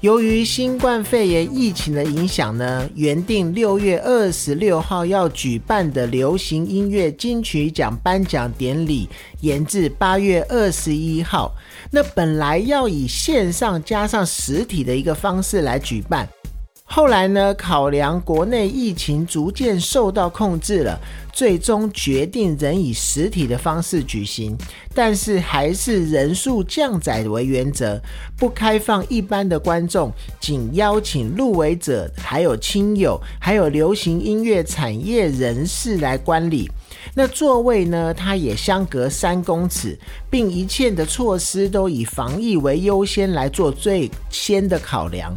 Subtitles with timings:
[0.00, 9.06] 由于新冠肺炎疫情的影响呢，原定六月二十六号要举办的流行音乐金曲奖颁奖典礼
[9.42, 11.54] 延至八月二十一号。
[11.90, 16.26] 那本来要以线上加上实体的一个方式来举办。
[16.92, 20.98] 后来呢，考量国内疫情逐渐受到控制了，
[21.32, 24.58] 最终决定仍以实体的方式举行，
[24.92, 28.02] 但是还是人数降载为原则，
[28.36, 36.68] 不开放一般的观众，仅邀请入围者、还有亲友、还有流行音乐产业人士来观礼。
[37.14, 39.96] 那座位呢，它也相隔三公尺，
[40.28, 45.32] 并一切的措施都以防疫为优先来做最先的考量。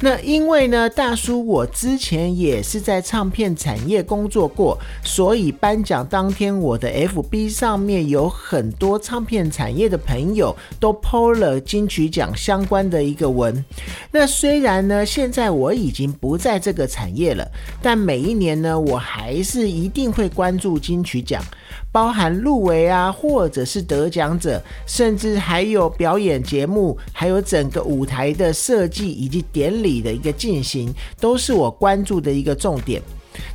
[0.00, 13.64] 那因为呢，大叔我之前也是在唱片产业工作过，所以颁奖当天我的 FB 上面有很多唱片产业的朋友都 PO 了金曲奖相关的一个文。
[14.10, 17.50] 那虽然呢，现在我已经不在这个产业了，
[17.80, 21.42] 但每一年呢，我还是一定会关注金曲奖。
[21.96, 33.00] 包含入围啊，或者是得奖者，甚至还有表演节目，还有整个舞台的设计以及典礼的一个进行，都是我关注的一个重点。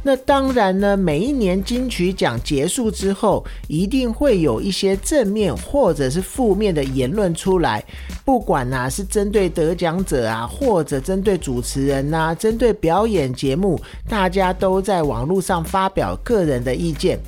[0.01, 7.83] 那当然呢，每一年金曲奖结束之后，一定会有一些正面或者是负面的言论出来，
[8.25, 13.79] 不管呐是针对得奖者啊，或者针对主持人呐，针对表演节目，
[14.09, 17.19] 大家都在网络上发表个人的意见。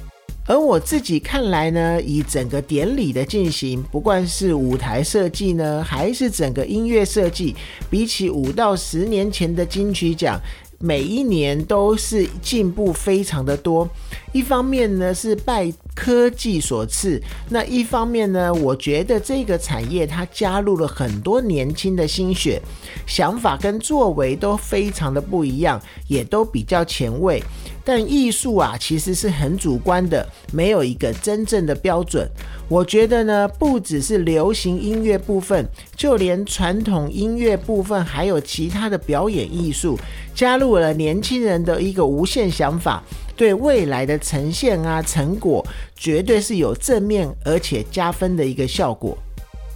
[0.46, 7.56] 而我自己看来呢，以整个典礼的进行，不管是舞台设计呢，还是整个音乐设计，
[7.90, 10.38] 比起五到十年前的金曲奖，
[10.80, 13.88] 每一年都是进步非常的多。
[14.34, 22.62] 一方面呢是拜科技所赐，那一方面呢，我觉得这个产业它加入了很多年轻的心血，
[23.06, 27.44] 想法跟作为都非常的不一样，也都比较前卫。
[27.86, 32.26] 但艺术啊，其实是很主观的，没有一个真正的标准。
[32.70, 35.68] 我觉得呢，不只是流行音乐部分，
[35.98, 40.00] 就连传统音乐部分，还有其他的表演艺术，
[40.34, 43.04] 加入了年轻人的一个无限想法，
[43.36, 49.18] 对未来的呈现啊成果，绝对是有正面而且加分的一个效果。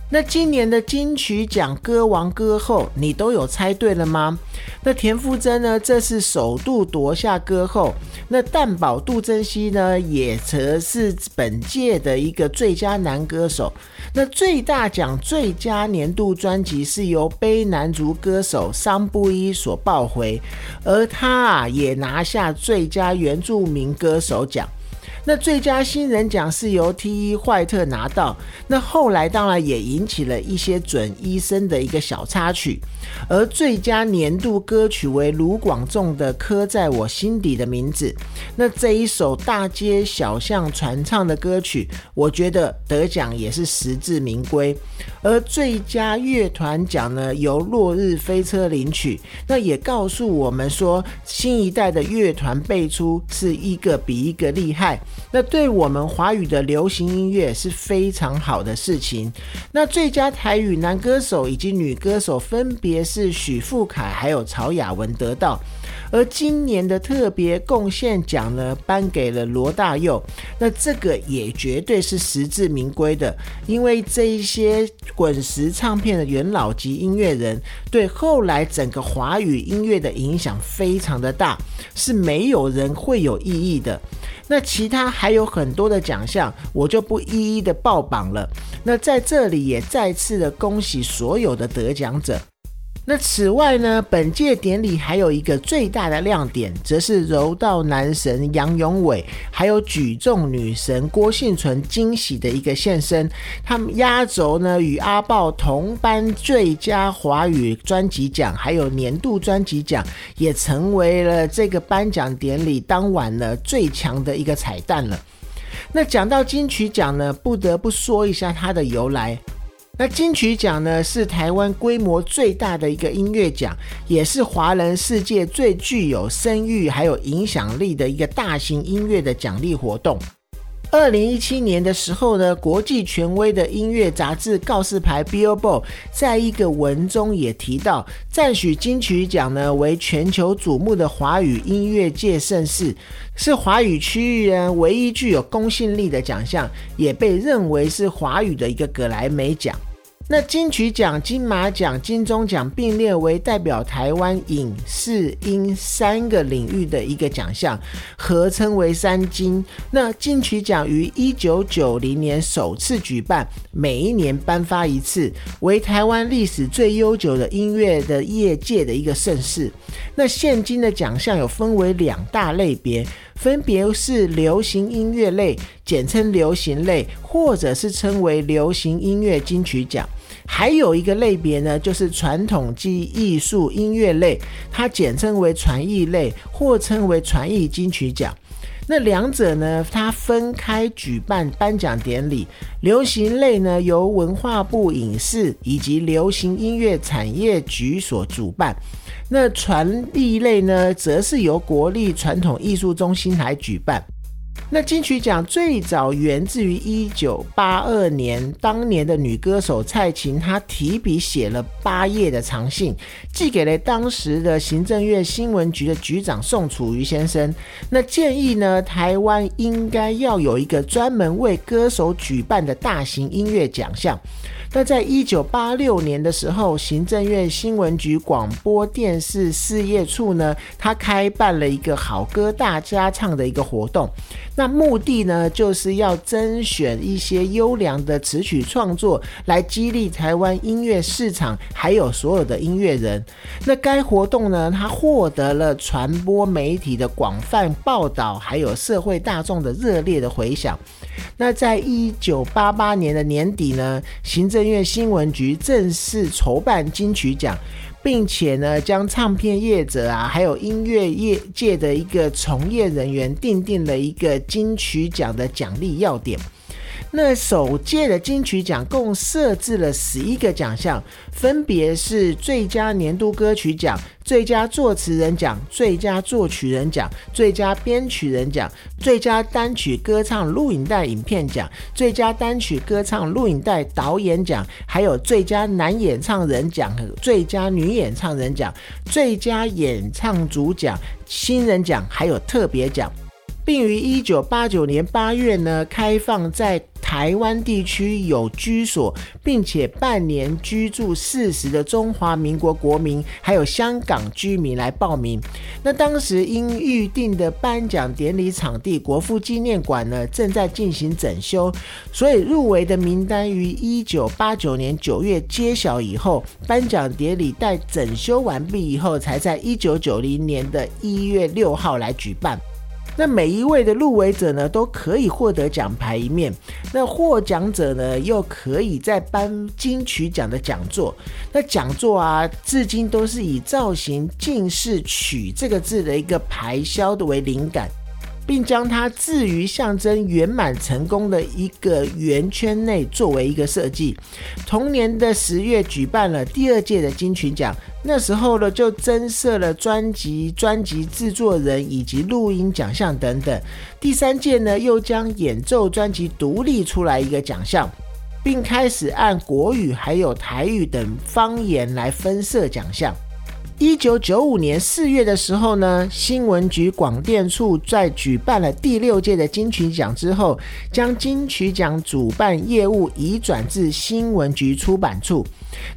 [0.09, 4.39] 那今年的金曲奖歌王歌后，你都有猜对了吗？
[4.81, 5.77] 那田馥甄呢？
[5.77, 7.93] 这是首度夺下歌后。
[8.29, 9.99] 那蛋宝杜珍熙呢？
[9.99, 13.73] 也则是本届的一个最佳男歌手。
[14.13, 20.41] 那最大奖最佳年度专辑是由悲男族歌手桑布伊所抱回，
[20.85, 24.65] 而他啊也拿下最佳原住民歌手奖。
[25.27, 27.35] 那最佳新人奖是由 T.E.
[27.35, 28.33] 坏特拿到，
[28.65, 32.79] 那后来当然也引起了一些准医生的一个小插曲，
[33.27, 38.05] 而最佳年度歌曲为卢广仲的《刻在我心底的名字》，
[38.55, 44.73] 那这一首大街小巷传唱的歌曲，我觉得得奖也是实至名归。
[45.21, 54.97] 而最佳乐团奖呢，由落日飞车领取，那也告诉我们说，新一代的乐团辈出是一个比一个厉害。
[55.31, 59.31] 那对我们华语的流行音乐是非常好的事情。
[59.71, 65.59] 那最佳台语男歌手以及女歌手分别是许富凯还有曹雅文得到。
[66.09, 70.23] 而今年的特别贡献奖呢，颁给了罗大佑。
[70.57, 73.35] 那这个也绝对是实至名归的，
[73.65, 77.61] 因为这一些滚石唱片的元老级音乐人，
[77.91, 81.57] 对后来整个华语音乐的影响非常的大，
[81.93, 83.99] 是没有人会有异议的。
[84.47, 88.47] 那其他还有很多的奖项，我就不一一的报榜了。
[88.83, 92.39] 那在这里也再次的恭喜所有的得奖者。
[93.09, 103.31] 那此外呢，本届典礼还有一个最大的亮点，则是柔道男神杨永伟，还有举重女神郭幸存惊喜的一个现身。
[103.63, 110.05] 他们压轴呢，与阿豹同颁最佳华语专辑奖，还有年度专辑奖，
[110.35, 115.17] 也成为了这个颁奖典礼当晚呢最强的一个彩蛋了。
[115.93, 119.39] 那讲到金曲奖呢，不得不说一下它的由来。
[119.99, 123.75] 那金曲奖呢，是台湾规模最大的一个音乐奖，
[124.07, 130.19] 也是华人世界最具有声誉还有影响力的一个大型音乐的奖励活动。
[130.91, 135.83] 二零一七年的时候呢，国际权威的音乐杂志告示牌 Billboard
[136.13, 142.95] 在一个文中也提到，赞许金曲奖呢为全球瞩目的华语音乐界盛事，
[143.35, 149.75] 是华语区域人唯一具有公信力的奖项，也被认为是华语的一个格莱美奖。
[150.29, 157.79] 那金曲奖、金马奖、金钟奖并列为代表台湾影视音三个领域的一个奖项，
[158.17, 159.63] 合称为三金。
[159.89, 165.31] 那金曲奖于一九九零年首次举办，每一年颁发一次，
[165.61, 169.71] 为台湾历史最悠久的音乐的业界的一个盛事。
[170.13, 180.05] 那现今的奖项有分为两大类别，分别是流行音乐类，简称流行类，或者是称为流行音乐金曲奖。
[180.47, 184.39] 还有一个类别呢，就是传统技艺术音乐类，
[184.71, 188.35] 它简称为传艺类，或称为传艺金曲奖。
[188.89, 192.47] 那两者呢，它分开举办颁奖典礼。
[192.79, 198.73] 流行类呢，由文化部影视以及流行音乐产业局所主办；
[199.29, 204.01] 那传艺类呢，则是由国立传统艺术中心来举办。
[204.69, 212.93] 那金曲奖最早源自于一九八二年，当年的女歌手蔡琴，她提笔写了八页的长信，
[213.33, 217.53] 寄给了当时的行政院新闻局的局长宋楚瑜先生。
[217.89, 224.19] 那建议呢，台湾应该要有一个专门为歌手举办的大型音乐奖项。
[224.73, 234.09] 那在一九八六年的时候，行政院新闻局广播电视事业处呢，他开办了一个好歌大家唱的一个活动。
[234.55, 243.23] 那目的呢，就是要甄选一些优良的词曲创作，来激励台湾音乐市场，还有所有的音乐人。
[243.65, 250.77] 那该活动呢，它获得了传播媒体的广泛报道，还有社会大众的热烈的回响。
[251.37, 257.57] 那在一九八八年的年底呢，行政院新闻局正式筹办金曲奖，
[258.01, 266.39] 并且呢，将唱片业者啊，还有音乐业界的一个从业人员，定定了一个金曲奖的奖励要点。
[267.09, 271.01] 那首届的金曲奖共设置了十一个奖项，
[271.31, 288.71] 分别是最佳年度歌曲奖、最佳作词人奖、最佳作曲人奖、最佳编曲人奖、最佳单曲歌唱录影带影片奖、最佳单曲歌唱录影带导演奖，还有最佳男演唱人奖和最佳女演唱人奖、
[289.05, 293.09] 最佳演唱组奖、新人奖，还有特别奖。
[293.67, 305.37] 并于一九八九年八月呢，开放在台湾地区有居所并且半年居住四十的中华民国国民，还有香港居民来报名。
[305.83, 311.69] 那当时因预定的颁奖典礼场地国父纪念馆呢，正在进行整修，
[312.13, 322.57] 所以入围的名单于一九八九年九月揭晓以后，颁奖典礼待整修完毕以后，才在一九九零年的一月六号来举办。
[323.17, 326.53] 那每一位的入围者呢，都可以获得奖牌一面。
[326.93, 331.13] 那获奖者呢，又可以在颁金曲奖的讲座。
[331.51, 337.89] 那讲座啊，至今都是以造型“进士曲”这个字的一个排箫的为灵感。
[338.47, 344.17] 并将它置于象征圆满成功的一个圆圈内，作为一个设计。
[344.65, 353.61] 同年的十月举办了第二届的金曲奖，那时候呢就增设了专辑、专辑制作人以及录音奖项等等。
[353.99, 357.89] 第三届呢又将演奏专辑独立出来一个奖项，
[358.41, 363.13] 并开始按国语还有台语等方言来分设奖项。
[363.79, 370.57] 一九九五年四月的时候呢，新闻局广电处在举办了第六届的金曲奖之后，
[370.91, 375.45] 将金曲奖主办业务移转至新闻局出版处。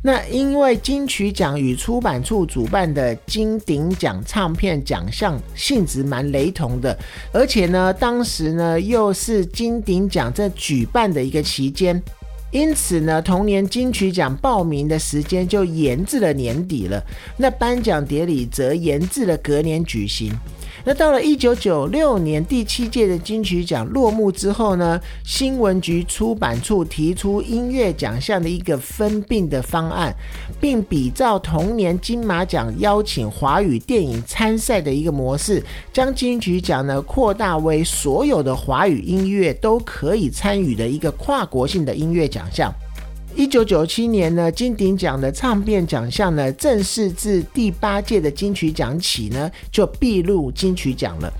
[0.02, 6.98] 那因为金曲奖与出版处主办的金鼎奖唱片奖项性质蛮雷同的，
[7.32, 12.02] 而且呢，当时呢又是金鼎奖在举办的一个期间。
[12.50, 17.00] 因此呢，同年金曲奖报名的时间就延至了年底了。
[17.36, 20.32] 那颁奖典礼则延至了隔年举行。
[20.84, 30.14] 那到了一九九六年第七届的金曲奖落幕之后呢，新闻局出版处提出音乐奖项的一个分并的方案，
[30.58, 42.72] 并比照同年金马奖邀请华语电影参赛的一个模式，将金曲奖呢扩大为所有的华语音乐都可以参与的一个跨国性的音乐奖项。
[43.36, 51.32] 一九九七年呢，金鼎奖的唱片奖项呢，正式自第八届的金曲奖起呢，就并入金曲奖了。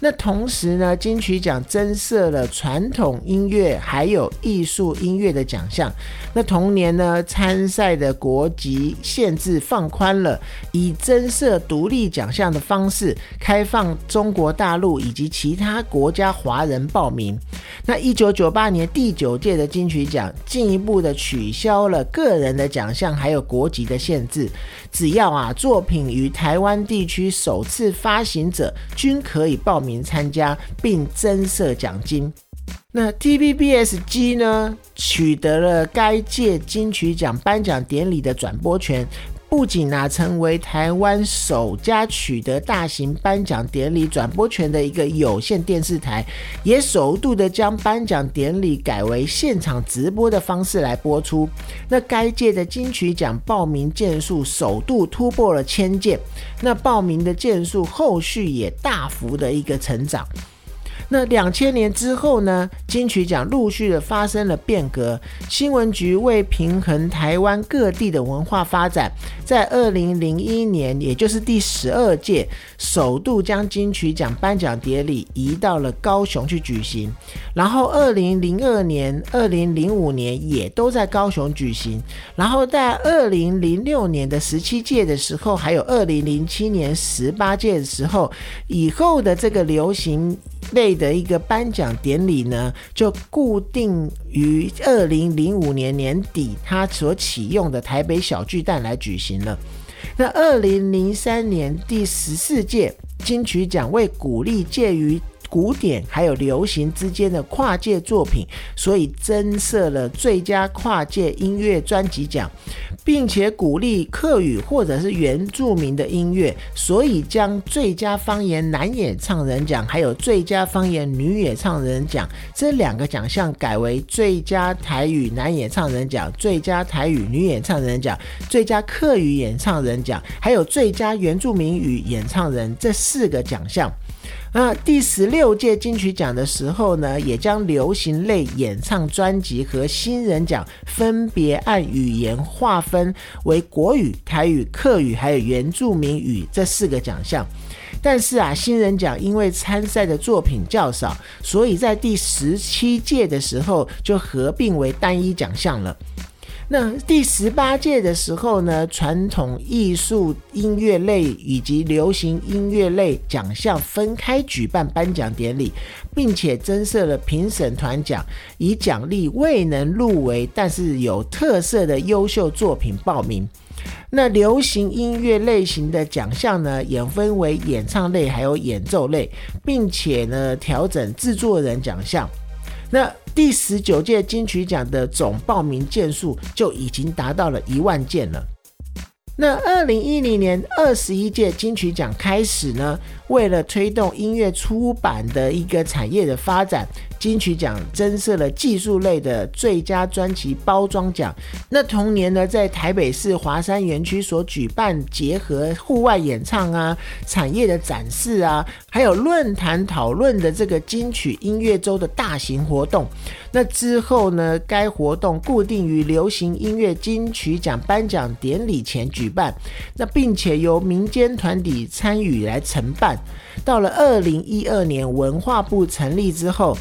[0.00, 5.90] 那同时呢，金曲奖增设了传统音乐还有艺术音乐的奖项。
[6.34, 10.38] 那同年呢，参赛的国籍限制放宽了，
[10.72, 17.38] 以增设独立奖项的方式，开放中国大陆以及其他国家华人报名。
[17.86, 24.46] 那一九九八年第九届的金曲奖进一步的取消了个人的奖项还有国籍的限制，
[24.92, 32.32] 只要啊作品与台湾地区首次发行者均可以报名名参加，并增设奖金。
[32.90, 39.06] 那 T B B S G 呢，取得了该届金曲奖颁奖典礼的转播权，
[39.56, 46.22] 不仅啊成为台湾首家取得大型颁奖典礼转播权的一个有线电视台，
[46.62, 51.48] 也首度的将颁奖典礼改为现场直播的方式来播出。
[51.88, 56.20] 那该届的金曲奖报名件数首度突破了千件，
[56.60, 60.28] 那报名的件数后续也大幅的一个成长。
[61.08, 62.68] 那两千年之后呢？
[62.88, 65.20] 金曲奖陆续的发生了变革。
[65.48, 69.10] 新闻局为平衡台湾各地的文化发展，
[69.44, 72.48] 在二零零一年，也就是第十二届，
[72.78, 77.12] 首度将金曲奖颁奖典礼移到了高雄去举行。
[77.54, 82.00] 然后二零零二年、二零零五年也都在高雄举行。
[82.34, 88.30] 然后在二零零六年的十七届的时候，还有二零零七年十八届的时候，
[88.66, 90.36] 以后的这个流行。
[90.72, 99.58] 类的一个颁奖典礼呢，就固定于二零零五年年底，他所启用的台北小巨蛋来举行了。
[100.16, 102.94] 那二零零三年第十四届
[103.24, 105.20] 金曲奖为鼓励介于。
[105.48, 112.50] 古典还有流行之间的跨界作品，所以增设了最佳跨界音乐专辑奖，
[113.04, 133.90] 并且鼓励客语或者是原住民的音乐，所以将最佳方言男演唱人奖还有最佳方言女演唱人奖这两个奖项改为最佳台语男演唱人奖、最佳台语女演唱人奖、最佳客语演唱人奖，还有最佳原住民语演唱人这四个奖项。
[134.58, 147.46] 那第十六届金曲奖的时候呢，也将流行类演唱专辑和新人奖分别按语言划分为国语、台语、客语还有原住民语这四个奖项。
[148.00, 155.94] 但是啊，新人奖因为参赛的作品较少，所以在第十七届的时候就合并为单一奖项了。
[156.68, 165.72] 那第十八届的时候呢，传统艺术音乐类以及流行音乐类奖项分开举办颁奖典礼，
[166.12, 168.24] 并且增设了评审团奖，
[168.58, 173.48] 以奖励未能入围但是有特色的优秀作品报名。
[174.10, 179.30] 那流行音乐类型的奖项呢，也分为演唱类还有演奏类，
[179.64, 182.28] 并且呢调整制作人奖项。
[182.90, 188.46] 那第十九届金曲奖的总报名件数就已经达到了一万件了。
[189.38, 196.86] 那二零一零年二十一届金曲奖开始呢，为了推动音乐出版的一个产业的发展。
[197.18, 201.34] 金曲奖增设了技术类的最佳专辑包装奖。
[201.70, 213.06] 那同年呢，在台北市华山园区所举办结合户外演唱啊、产业的展示啊，还有论坛讨论的这个金曲音乐周的大型活动。
[213.50, 219.52] 那之后呢，该活动固定于流行音乐金曲奖颁奖典礼前举办。
[219.94, 223.15] 那并且由民间团体参与来承办。
[223.64, 226.76] 到了二零一二年文化部成立之后。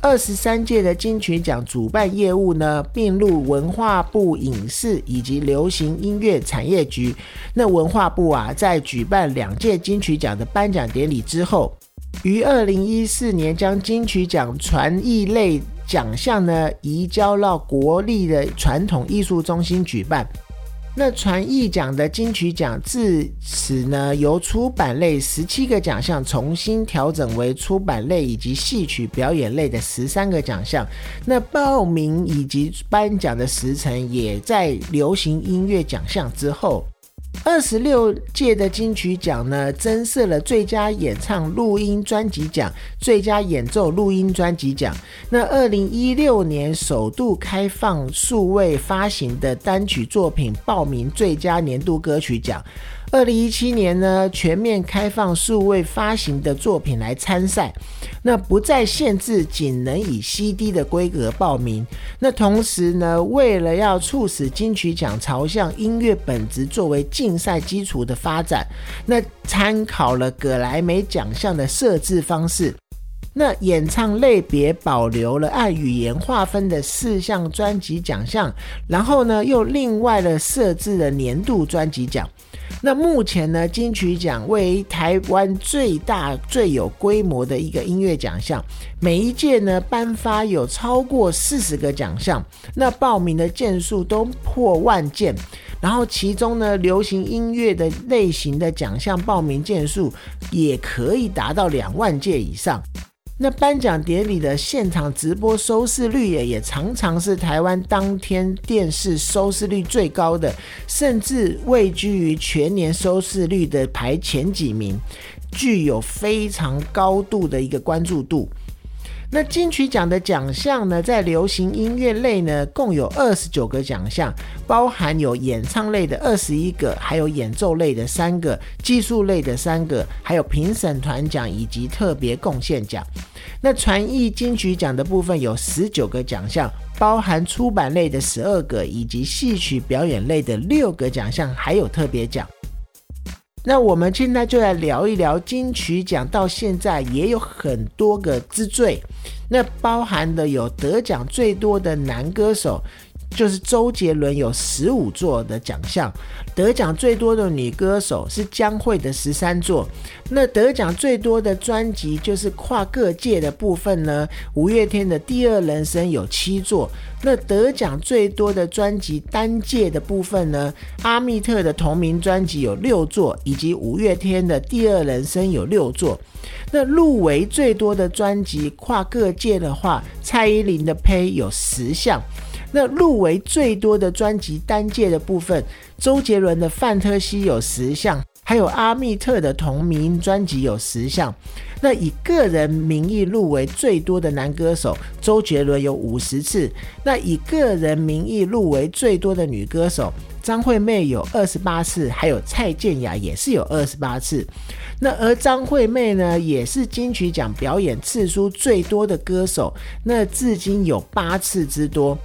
[0.00, 7.12] 二十三届的金曲奖主办业务呢，并入文化部影视以及流行音乐产业局。
[7.52, 11.76] 那文化部啊，在举办两届金曲奖的颁奖典礼之后，
[12.22, 20.24] 于二零一四年将金曲奖传艺类奖项呢，移交到国立的传统艺术中心举办。
[21.00, 30.84] 那传艺奖的金曲奖自此呢，由出版类十七个奖项重新调整为出版类以及戏曲表演类的十三个奖项。
[31.24, 36.84] 那报名以及颁奖的时辰也在流行音乐奖项之后。
[37.44, 44.94] 二十六届的金曲奖呢，增设了最佳演唱录音专辑奖、最佳演奏录音专辑奖。
[45.30, 52.62] 那二零一六年首度开放数位发行的单曲作品报名最佳年度歌曲奖。
[53.10, 57.72] 二零一七年呢，全面开放数位发行的作品来参赛，
[58.22, 61.86] 那不再限制仅能以 CD 的规格报名。
[62.18, 68.66] 那同时呢，为了要促使金曲奖朝向音乐本质作为竞赛基础的发展，
[69.06, 72.74] 那参考了葛莱美奖项的设置方式。
[73.38, 78.52] 那演唱类别保留了按语言划分的四项专辑奖项，
[78.88, 82.28] 然后呢，又另外的设置了年度专辑奖。
[82.82, 88.62] 那目前呢，金曲奖为台湾最大、最有规模的一个音乐奖项，
[89.00, 95.32] 每一届呢颁发有超过四十个奖项，那报名的件数都破万件，
[95.80, 100.12] 然后其中呢，流行音乐的类型的奖项报名件数
[100.50, 102.82] 也可以达到两万件以上。
[103.40, 110.52] 那颁奖典礼的现场直播收视率也也常常是台湾当天电视收视率最高的，
[110.88, 114.98] 甚至位居于全年收视率的排前几名，
[115.52, 118.48] 具有非常高度的一个关注度。
[119.30, 124.34] 那金曲奖的奖项呢，在流行音乐类呢，共有二十九个奖项，
[124.66, 133.06] 包含有演唱类的二十一个，还有演奏类的三个，技术类的三个，还有评审团奖以及特别贡献奖。
[133.60, 142.46] 那传艺金曲奖的部分有十九个奖项，包含出版类的十二个，以及戏曲表演类的六个奖项，还有特别奖。
[143.64, 149.02] 那我们现在就来聊一聊金曲奖，到现在也有很多个之最，
[149.50, 152.80] 那包含的有得奖最多的男歌手。
[153.30, 156.12] 就是周杰伦有十五座的奖项，
[156.54, 159.88] 得奖最多的女歌手是江蕙的十三座。
[160.30, 166.90] 那得奖最多的专辑就是跨各界的部分呢，五月天的第二人生有七座。
[167.22, 176.18] 那得奖最多的专辑单届的部分呢，阿密特的同名专辑有六座，以及五月天的第二人生有六座。
[176.70, 182.20] 那入围最多的专辑跨各界的话，蔡依林的呸有十项。
[182.70, 185.62] 那入围最多的专辑单届的部分，
[185.96, 191.34] 周杰伦的《范特西》有十项，还有阿密特的同名专辑有十项。
[191.80, 196.68] 那以个人名义入围最多的男歌手，周杰伦有五十次。
[197.04, 204.44] 那以个人名义入围最多的女歌手，张惠妹有二十八次，还有蔡健雅也是有二十八次。
[205.00, 212.18] 那而张惠妹呢，也是金曲奖表演次数最多的歌手，那至今有八次之多。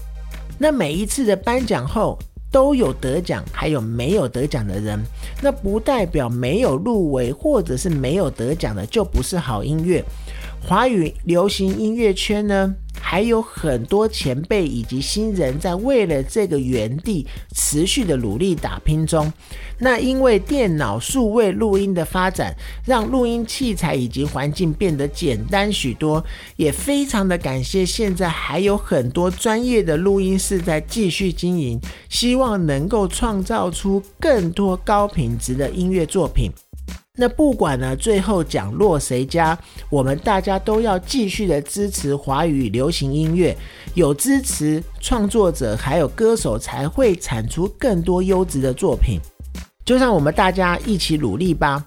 [0.63, 2.17] 那每一次的颁奖后
[2.49, 4.97] 都有得奖，还有没有得奖的人。
[5.41, 10.01] 那不代表没有入围或者是没有得奖的就不是好音乐。
[10.65, 12.73] 华语流行音乐圈呢？
[13.05, 19.31] 还有很多前辈以及新人在为了这个原地持续的努力打拼中。
[19.77, 26.23] 那因为电脑数位录音的发展，让录音器材以及环境变得简单许多，
[26.55, 36.49] 也非常的感谢现在还有很多专业的录音室在继续经营，希望能够创造出更多高品质的音乐作品。
[37.15, 39.55] 那不管呢，最后奖落谁家，
[39.91, 43.55] 我们大家都要继续的支持华语流行音乐，
[43.93, 49.19] 有支持创作者还有歌手，才会产出更多优质的作品。
[49.85, 51.85] 就让我们大家一起努力吧。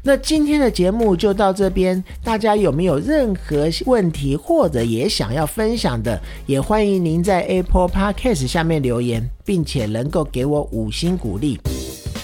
[0.00, 11.58] 那今天的节目就到这边，大家有没有任何问题或者也想要分享的，也欢迎您在 Apple Podcast 下面留言，并且能够给我五星鼓励。